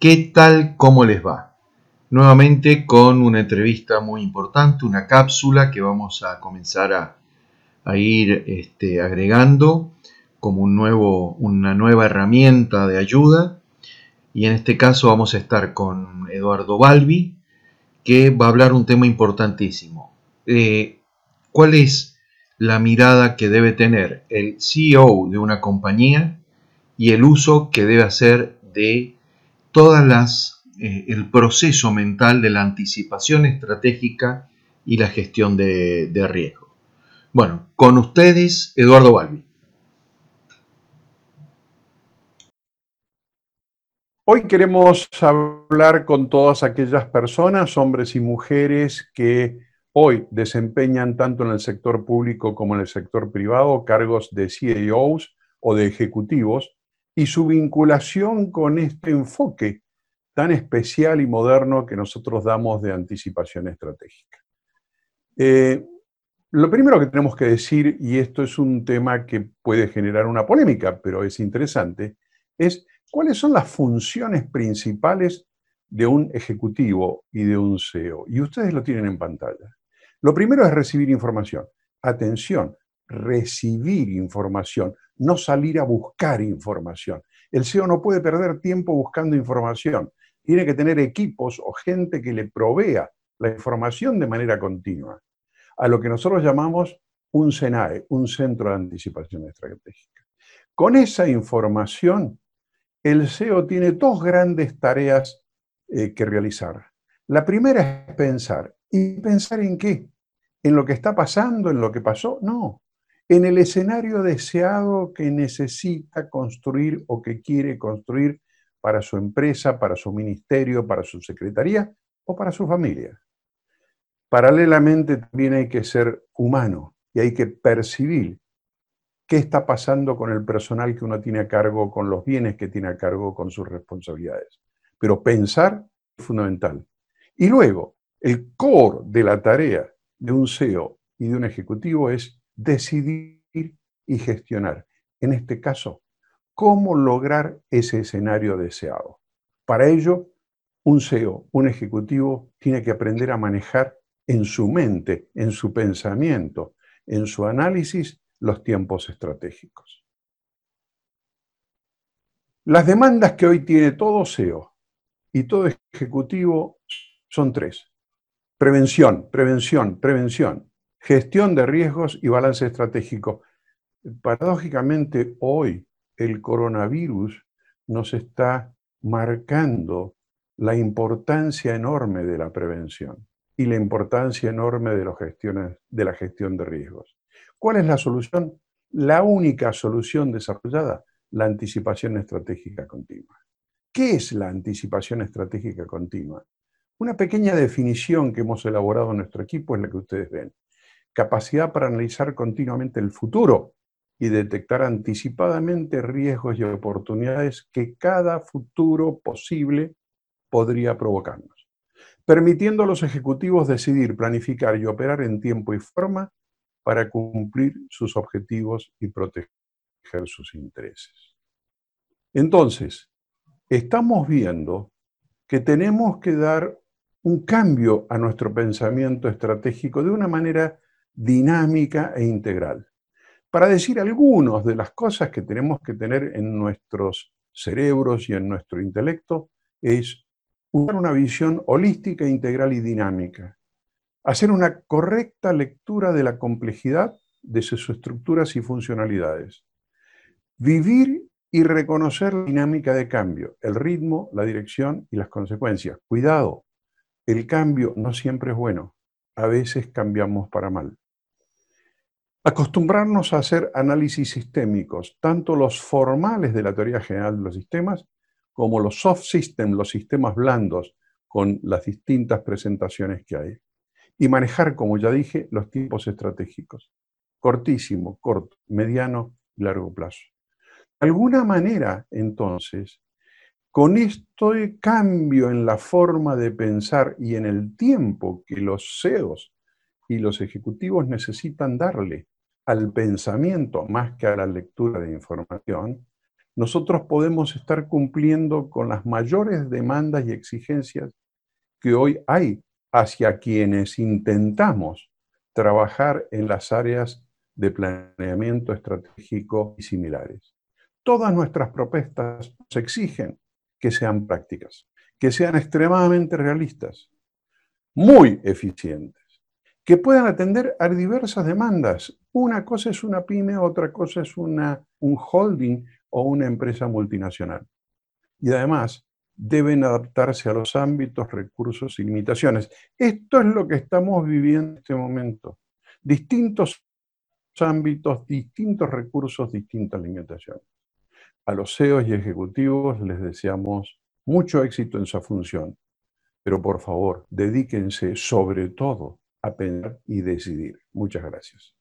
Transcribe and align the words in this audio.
¿Qué 0.00 0.30
tal? 0.32 0.76
¿Cómo 0.76 1.04
les 1.04 1.26
va? 1.26 1.56
Nuevamente 2.10 2.86
con 2.86 3.20
una 3.20 3.40
entrevista 3.40 3.98
muy 3.98 4.22
importante, 4.22 4.86
una 4.86 5.08
cápsula 5.08 5.72
que 5.72 5.80
vamos 5.80 6.22
a 6.22 6.38
comenzar 6.38 7.16
a, 7.84 7.96
ir 7.96 8.44
este, 8.46 9.00
agregando 9.00 9.90
como 10.38 10.62
un 10.62 10.76
nuevo, 10.76 11.32
una 11.40 11.74
nueva 11.74 12.06
herramienta 12.06 12.86
de 12.86 12.96
ayuda. 12.96 13.58
Y 14.32 14.46
en 14.46 14.52
este 14.52 14.76
caso 14.76 15.08
vamos 15.08 15.34
a 15.34 15.38
estar 15.38 15.74
con 15.74 16.28
Eduardo 16.30 16.78
Balbi, 16.78 17.34
que 18.04 18.30
va 18.30 18.46
a 18.46 18.50
hablar 18.50 18.74
un 18.74 18.86
tema 18.86 19.04
importantísimo. 19.04 20.12
Eh, 20.46 21.00
¿Cuál 21.50 21.74
es 21.74 22.16
la 22.56 22.78
mirada 22.78 23.34
que 23.34 23.48
debe 23.48 23.72
tener 23.72 24.24
el 24.28 24.60
CEO 24.60 25.26
de 25.28 25.38
una 25.38 25.60
compañía 25.60 26.38
y 26.96 27.10
el 27.10 27.24
uso 27.24 27.70
que 27.72 27.84
debe 27.84 28.04
hacer 28.04 28.60
de 28.72 29.17
todas 29.78 30.04
las 30.04 30.64
eh, 30.80 31.04
el 31.06 31.30
proceso 31.30 31.92
mental 31.92 32.42
de 32.42 32.50
la 32.50 32.62
anticipación 32.62 33.46
estratégica 33.46 34.48
y 34.84 34.96
la 34.96 35.06
gestión 35.06 35.56
de, 35.56 36.08
de 36.08 36.26
riesgo. 36.26 36.74
Bueno, 37.32 37.68
con 37.76 37.96
ustedes, 37.96 38.72
Eduardo 38.74 39.12
Balbi. 39.12 39.44
Hoy 44.24 44.48
queremos 44.48 45.08
hablar 45.20 46.04
con 46.04 46.28
todas 46.28 46.64
aquellas 46.64 47.04
personas, 47.04 47.78
hombres 47.78 48.16
y 48.16 48.20
mujeres, 48.20 49.08
que 49.14 49.60
hoy 49.92 50.26
desempeñan 50.32 51.16
tanto 51.16 51.44
en 51.44 51.52
el 51.52 51.60
sector 51.60 52.04
público 52.04 52.56
como 52.56 52.74
en 52.74 52.80
el 52.80 52.88
sector 52.88 53.30
privado 53.30 53.84
cargos 53.84 54.30
de 54.32 54.50
CEOs 54.50 55.36
o 55.60 55.76
de 55.76 55.86
ejecutivos 55.86 56.77
y 57.18 57.26
su 57.26 57.48
vinculación 57.48 58.52
con 58.52 58.78
este 58.78 59.10
enfoque 59.10 59.82
tan 60.34 60.52
especial 60.52 61.20
y 61.20 61.26
moderno 61.26 61.84
que 61.84 61.96
nosotros 61.96 62.44
damos 62.44 62.80
de 62.80 62.92
anticipación 62.92 63.66
estratégica. 63.66 64.38
Eh, 65.36 65.84
lo 66.52 66.70
primero 66.70 67.00
que 67.00 67.06
tenemos 67.06 67.34
que 67.34 67.46
decir, 67.46 67.96
y 67.98 68.18
esto 68.18 68.44
es 68.44 68.56
un 68.56 68.84
tema 68.84 69.26
que 69.26 69.50
puede 69.60 69.88
generar 69.88 70.26
una 70.26 70.46
polémica, 70.46 71.00
pero 71.02 71.24
es 71.24 71.40
interesante, 71.40 72.18
es 72.56 72.86
cuáles 73.10 73.36
son 73.36 73.52
las 73.52 73.68
funciones 73.68 74.48
principales 74.48 75.44
de 75.88 76.06
un 76.06 76.30
ejecutivo 76.32 77.24
y 77.32 77.42
de 77.42 77.58
un 77.58 77.80
CEO. 77.80 78.26
Y 78.28 78.40
ustedes 78.40 78.72
lo 78.72 78.84
tienen 78.84 79.06
en 79.06 79.18
pantalla. 79.18 79.76
Lo 80.20 80.32
primero 80.32 80.64
es 80.64 80.72
recibir 80.72 81.10
información. 81.10 81.66
Atención, 82.00 82.76
recibir 83.08 84.08
información, 84.10 84.94
no 85.18 85.36
salir 85.36 85.78
a 85.78 85.84
buscar 85.84 86.40
información. 86.40 87.22
El 87.50 87.64
CEO 87.64 87.86
no 87.86 88.00
puede 88.00 88.20
perder 88.20 88.60
tiempo 88.60 88.92
buscando 88.92 89.36
información 89.36 90.10
tiene 90.48 90.64
que 90.64 90.72
tener 90.72 90.98
equipos 90.98 91.60
o 91.62 91.74
gente 91.74 92.22
que 92.22 92.32
le 92.32 92.48
provea 92.48 93.10
la 93.38 93.50
información 93.50 94.18
de 94.18 94.26
manera 94.26 94.58
continua, 94.58 95.22
a 95.76 95.88
lo 95.88 96.00
que 96.00 96.08
nosotros 96.08 96.42
llamamos 96.42 96.98
un 97.32 97.52
SENAE, 97.52 98.06
un 98.08 98.26
Centro 98.26 98.70
de 98.70 98.76
Anticipación 98.76 99.46
Estratégica. 99.46 100.22
Con 100.74 100.96
esa 100.96 101.28
información, 101.28 102.40
el 103.02 103.28
SEO 103.28 103.66
tiene 103.66 103.92
dos 103.92 104.24
grandes 104.24 104.80
tareas 104.80 105.44
eh, 105.86 106.14
que 106.14 106.24
realizar. 106.24 106.82
La 107.26 107.44
primera 107.44 108.06
es 108.08 108.14
pensar. 108.14 108.74
¿Y 108.90 109.20
pensar 109.20 109.60
en 109.60 109.76
qué? 109.76 110.08
¿En 110.62 110.74
lo 110.74 110.82
que 110.86 110.94
está 110.94 111.14
pasando? 111.14 111.68
¿En 111.68 111.78
lo 111.78 111.92
que 111.92 112.00
pasó? 112.00 112.38
No. 112.40 112.80
En 113.30 113.44
el 113.44 113.58
escenario 113.58 114.22
deseado 114.22 115.12
que 115.12 115.30
necesita 115.30 116.30
construir 116.30 117.04
o 117.08 117.20
que 117.20 117.42
quiere 117.42 117.78
construir 117.78 118.40
para 118.80 119.02
su 119.02 119.18
empresa, 119.18 119.78
para 119.78 119.96
su 119.96 120.12
ministerio, 120.12 120.86
para 120.86 121.02
su 121.02 121.20
secretaría 121.20 121.92
o 122.24 122.34
para 122.34 122.50
su 122.50 122.66
familia. 122.66 123.20
Paralelamente 124.30 125.18
también 125.18 125.54
hay 125.54 125.68
que 125.68 125.84
ser 125.84 126.24
humano 126.34 126.94
y 127.12 127.20
hay 127.20 127.34
que 127.34 127.46
percibir 127.46 128.38
qué 129.26 129.36
está 129.36 129.66
pasando 129.66 130.16
con 130.16 130.32
el 130.32 130.42
personal 130.44 130.96
que 130.96 131.04
uno 131.04 131.20
tiene 131.20 131.40
a 131.40 131.48
cargo, 131.48 131.90
con 131.90 132.08
los 132.08 132.24
bienes 132.24 132.56
que 132.56 132.68
tiene 132.68 132.88
a 132.88 132.96
cargo, 132.96 133.34
con 133.34 133.50
sus 133.50 133.68
responsabilidades. 133.68 134.58
Pero 134.98 135.22
pensar 135.22 135.84
es 136.16 136.24
fundamental. 136.24 136.86
Y 137.36 137.48
luego, 137.48 137.96
el 138.20 138.54
core 138.56 139.00
de 139.04 139.22
la 139.22 139.42
tarea 139.42 139.86
de 140.18 140.32
un 140.32 140.48
CEO 140.48 140.98
y 141.18 141.28
de 141.28 141.36
un 141.36 141.44
ejecutivo 141.44 142.10
es 142.10 142.37
decidir 142.58 143.40
y 144.06 144.18
gestionar. 144.18 144.86
En 145.20 145.32
este 145.32 145.60
caso, 145.60 146.02
cómo 146.54 146.96
lograr 146.96 147.60
ese 147.70 148.00
escenario 148.00 148.56
deseado. 148.56 149.20
Para 149.64 149.88
ello, 149.88 150.32
un 150.82 151.00
CEO, 151.00 151.46
un 151.52 151.68
ejecutivo, 151.68 152.52
tiene 152.58 152.82
que 152.82 152.90
aprender 152.90 153.30
a 153.30 153.36
manejar 153.36 153.96
en 154.26 154.44
su 154.44 154.68
mente, 154.68 155.30
en 155.34 155.52
su 155.52 155.72
pensamiento, 155.72 156.74
en 157.06 157.26
su 157.26 157.46
análisis, 157.46 158.20
los 158.40 158.62
tiempos 158.64 159.08
estratégicos. 159.08 160.04
Las 162.64 162.86
demandas 162.86 163.32
que 163.32 163.46
hoy 163.46 163.64
tiene 163.64 163.92
todo 163.92 164.24
CEO 164.26 164.74
y 165.32 165.44
todo 165.44 165.68
ejecutivo 165.92 166.80
son 167.28 167.52
tres. 167.52 167.90
Prevención, 168.58 169.30
prevención, 169.30 170.00
prevención, 170.00 170.70
gestión 170.98 171.54
de 171.54 171.66
riesgos 171.66 172.18
y 172.22 172.28
balance 172.28 172.66
estratégico. 172.66 173.42
Paradójicamente, 174.22 175.36
hoy 175.40 175.86
el 176.16 176.40
coronavirus 176.40 177.44
nos 177.86 178.14
está 178.14 178.74
marcando 179.02 180.16
la 180.56 180.76
importancia 180.76 181.74
enorme 181.74 182.24
de 182.24 182.36
la 182.36 182.52
prevención 182.52 183.26
y 183.56 183.66
la 183.66 183.76
importancia 183.76 184.50
enorme 184.50 184.94
de, 184.94 185.04
la 185.04 186.14
gestión 186.14 186.56
de 186.56 186.64
riesgos. 186.64 187.16
¿Cuál 187.58 187.78
es 187.78 187.86
la 187.86 187.96
solución? 187.96 188.60
La 188.90 189.22
única 189.22 189.72
solución 189.72 190.32
desarrollada, 190.32 191.04
la 191.30 191.44
anticipación 191.44 192.16
estratégica 192.16 192.86
continua. 192.86 193.36
¿Qué 193.92 194.12
es 194.12 194.32
la 194.32 194.48
anticipación 194.48 195.22
estratégica 195.22 195.86
continua? 195.86 196.44
Una 196.98 197.16
pequeña 197.16 197.54
definición 197.54 198.32
que 198.32 198.40
hemos 198.40 198.64
elaborado 198.64 199.10
en 199.10 199.18
nuestro 199.18 199.42
equipo 199.42 199.76
es 199.76 199.82
la 199.82 199.90
que 199.90 199.96
ustedes 199.96 200.30
ven. 200.30 200.52
Capacidad 201.18 201.72
para 201.72 201.88
analizar 201.88 202.32
continuamente 202.36 203.00
el 203.00 203.10
futuro 203.10 203.74
y 204.20 204.28
detectar 204.28 204.82
anticipadamente 204.82 206.00
riesgos 206.00 206.56
y 206.56 206.62
oportunidades 206.62 207.68
que 207.72 207.96
cada 207.96 208.38
futuro 208.38 209.18
posible 209.18 209.96
podría 210.48 210.96
provocarnos, 210.96 211.66
permitiendo 212.24 212.84
a 212.84 212.86
los 212.86 213.02
ejecutivos 213.02 213.66
decidir, 213.66 214.16
planificar 214.16 214.78
y 214.78 214.86
operar 214.86 215.20
en 215.22 215.40
tiempo 215.40 215.74
y 215.74 215.80
forma 215.80 216.30
para 216.84 217.10
cumplir 217.10 217.74
sus 217.90 218.16
objetivos 218.16 218.92
y 219.00 219.08
proteger 219.08 219.48
sus 220.26 220.54
intereses. 220.54 221.34
Entonces, 222.32 223.10
estamos 223.68 224.28
viendo 224.28 224.92
que 225.48 225.58
tenemos 225.58 226.20
que 226.20 226.36
dar 226.36 226.78
un 227.22 227.44
cambio 227.44 228.06
a 228.08 228.18
nuestro 228.18 228.54
pensamiento 228.54 229.28
estratégico 229.28 230.04
de 230.04 230.10
una 230.10 230.28
manera 230.28 230.78
dinámica 231.18 232.12
e 232.16 232.24
integral 232.24 232.88
para 233.50 233.68
decir 233.68 233.98
algunas 233.98 234.64
de 234.64 234.74
las 234.74 234.90
cosas 234.90 235.30
que 235.30 235.42
tenemos 235.42 235.80
que 235.80 235.94
tener 235.94 236.32
en 236.34 236.58
nuestros 236.58 237.32
cerebros 237.52 238.28
y 238.28 238.34
en 238.34 238.48
nuestro 238.48 238.80
intelecto, 238.80 239.50
es 239.80 240.24
usar 240.70 240.96
una 240.96 241.12
visión 241.12 241.62
holística, 241.66 242.28
integral 242.28 242.72
y 242.72 242.80
dinámica. 242.80 243.58
Hacer 244.24 244.50
una 244.50 244.80
correcta 244.80 245.52
lectura 245.52 246.12
de 246.12 246.22
la 246.22 246.38
complejidad 246.38 247.14
de 247.42 247.62
sus 247.62 247.88
estructuras 247.88 248.54
y 248.56 248.60
funcionalidades. 248.60 249.64
Vivir 250.58 251.22
y 251.50 251.62
reconocer 251.62 252.34
la 252.34 252.44
dinámica 252.44 252.92
de 252.92 253.08
cambio, 253.08 253.56
el 253.62 253.74
ritmo, 253.74 254.28
la 254.34 254.44
dirección 254.44 255.08
y 255.10 255.16
las 255.16 255.28
consecuencias. 255.28 255.98
Cuidado, 256.06 256.64
el 257.24 257.46
cambio 257.46 257.94
no 257.96 258.12
siempre 258.12 258.50
es 258.50 258.56
bueno. 258.56 258.94
A 259.36 259.46
veces 259.46 259.88
cambiamos 259.88 260.50
para 260.50 260.68
mal. 260.68 260.98
Acostumbrarnos 262.44 263.32
a 263.32 263.38
hacer 263.38 263.70
análisis 263.74 264.30
sistémicos, 264.30 265.18
tanto 265.20 265.56
los 265.56 265.80
formales 265.80 266.54
de 266.54 266.62
la 266.62 266.74
teoría 266.74 267.00
general 267.00 267.36
de 267.36 267.42
los 267.42 267.54
sistemas, 267.54 268.06
como 268.52 268.80
los 268.80 269.00
soft 269.00 269.22
systems, 269.22 269.76
los 269.76 269.90
sistemas 269.90 270.34
blandos, 270.34 270.94
con 271.26 271.60
las 271.62 271.84
distintas 271.84 272.40
presentaciones 272.40 273.24
que 273.26 273.36
hay. 273.36 273.56
Y 274.16 274.28
manejar, 274.28 274.74
como 274.74 274.98
ya 274.98 275.10
dije, 275.10 275.48
los 275.50 275.70
tiempos 275.70 276.06
estratégicos. 276.06 276.90
Cortísimo, 277.38 278.18
corto, 278.20 278.56
mediano 278.68 279.36
largo 279.56 279.92
plazo. 279.92 280.22
De 281.00 281.06
alguna 281.06 281.44
manera, 281.44 282.06
entonces, 282.10 283.00
con 283.70 283.96
este 283.96 284.78
cambio 284.80 285.50
en 285.50 285.66
la 285.66 285.76
forma 285.76 286.34
de 286.34 286.50
pensar 286.50 287.14
y 287.18 287.36
en 287.36 287.46
el 287.46 287.76
tiempo 287.76 288.42
que 288.46 288.56
los 288.56 288.98
CEOs 289.00 289.52
y 290.08 290.18
los 290.18 290.40
ejecutivos 290.40 291.06
necesitan 291.06 291.76
darle 291.78 292.26
al 292.66 292.92
pensamiento 292.92 293.84
más 293.86 294.16
que 294.16 294.26
a 294.26 294.36
la 294.36 294.46
lectura 294.46 295.00
de 295.00 295.12
información, 295.12 296.06
nosotros 296.56 297.02
podemos 297.08 297.54
estar 297.54 297.86
cumpliendo 297.86 298.68
con 298.68 298.88
las 298.88 299.06
mayores 299.06 299.70
demandas 299.70 300.26
y 300.26 300.32
exigencias 300.32 301.12
que 301.80 301.94
hoy 301.94 302.18
hay 302.26 302.60
hacia 302.90 303.38
quienes 303.38 303.98
intentamos 303.98 305.10
trabajar 305.52 306.26
en 306.30 306.48
las 306.48 306.72
áreas 306.72 307.24
de 307.54 307.70
planeamiento 307.70 308.72
estratégico 308.72 309.74
y 309.78 309.82
similares. 309.82 310.54
Todas 311.02 311.32
nuestras 311.32 311.70
propuestas 311.70 312.54
nos 312.58 312.76
exigen 312.76 313.38
que 313.78 313.90
sean 313.90 314.26
prácticas, 314.26 314.88
que 315.18 315.30
sean 315.32 315.56
extremadamente 315.56 316.36
realistas, 316.36 317.10
muy 317.94 318.40
eficientes, 318.44 319.27
que 319.88 319.96
puedan 319.96 320.26
atender 320.26 320.76
a 320.78 320.86
diversas 320.90 321.46
demandas. 321.46 322.14
Una 322.32 322.62
cosa 322.62 322.90
es 322.90 323.02
una 323.02 323.24
pyme, 323.24 323.56
otra 323.56 323.90
cosa 323.90 324.20
es 324.20 324.36
una, 324.36 324.84
un 325.00 325.16
holding 325.18 325.82
o 326.10 326.24
una 326.24 326.44
empresa 326.44 326.86
multinacional. 326.86 327.66
Y 328.38 328.50
además, 328.52 329.06
deben 329.34 329.84
adaptarse 329.84 330.50
a 330.50 330.52
los 330.52 330.76
ámbitos, 330.76 331.32
recursos 331.32 331.98
y 332.00 332.04
limitaciones. 332.04 332.68
Esto 332.98 333.40
es 333.40 333.46
lo 333.46 333.66
que 333.66 333.76
estamos 333.76 334.26
viviendo 334.26 334.72
en 334.72 334.76
este 334.76 334.94
momento. 334.94 335.56
Distintos 336.02 336.84
ámbitos, 337.58 338.26
distintos 338.26 338.90
recursos, 338.90 339.50
distintas 339.50 340.02
limitaciones. 340.02 340.64
A 341.46 341.54
los 341.54 341.74
CEOs 341.74 342.06
y 342.06 342.12
ejecutivos 342.12 343.00
les 343.00 343.22
deseamos 343.22 343.98
mucho 344.26 344.62
éxito 344.62 344.98
en 344.98 345.06
su 345.06 345.18
función, 345.22 345.78
pero 346.42 346.60
por 346.60 346.78
favor, 346.78 347.26
dedíquense 347.30 348.16
sobre 348.16 348.68
todo 348.68 349.17
a 349.42 349.56
pensar 349.56 350.00
y 350.06 350.22
decidir. 350.22 350.78
Muchas 350.92 351.24
gracias. 351.24 351.77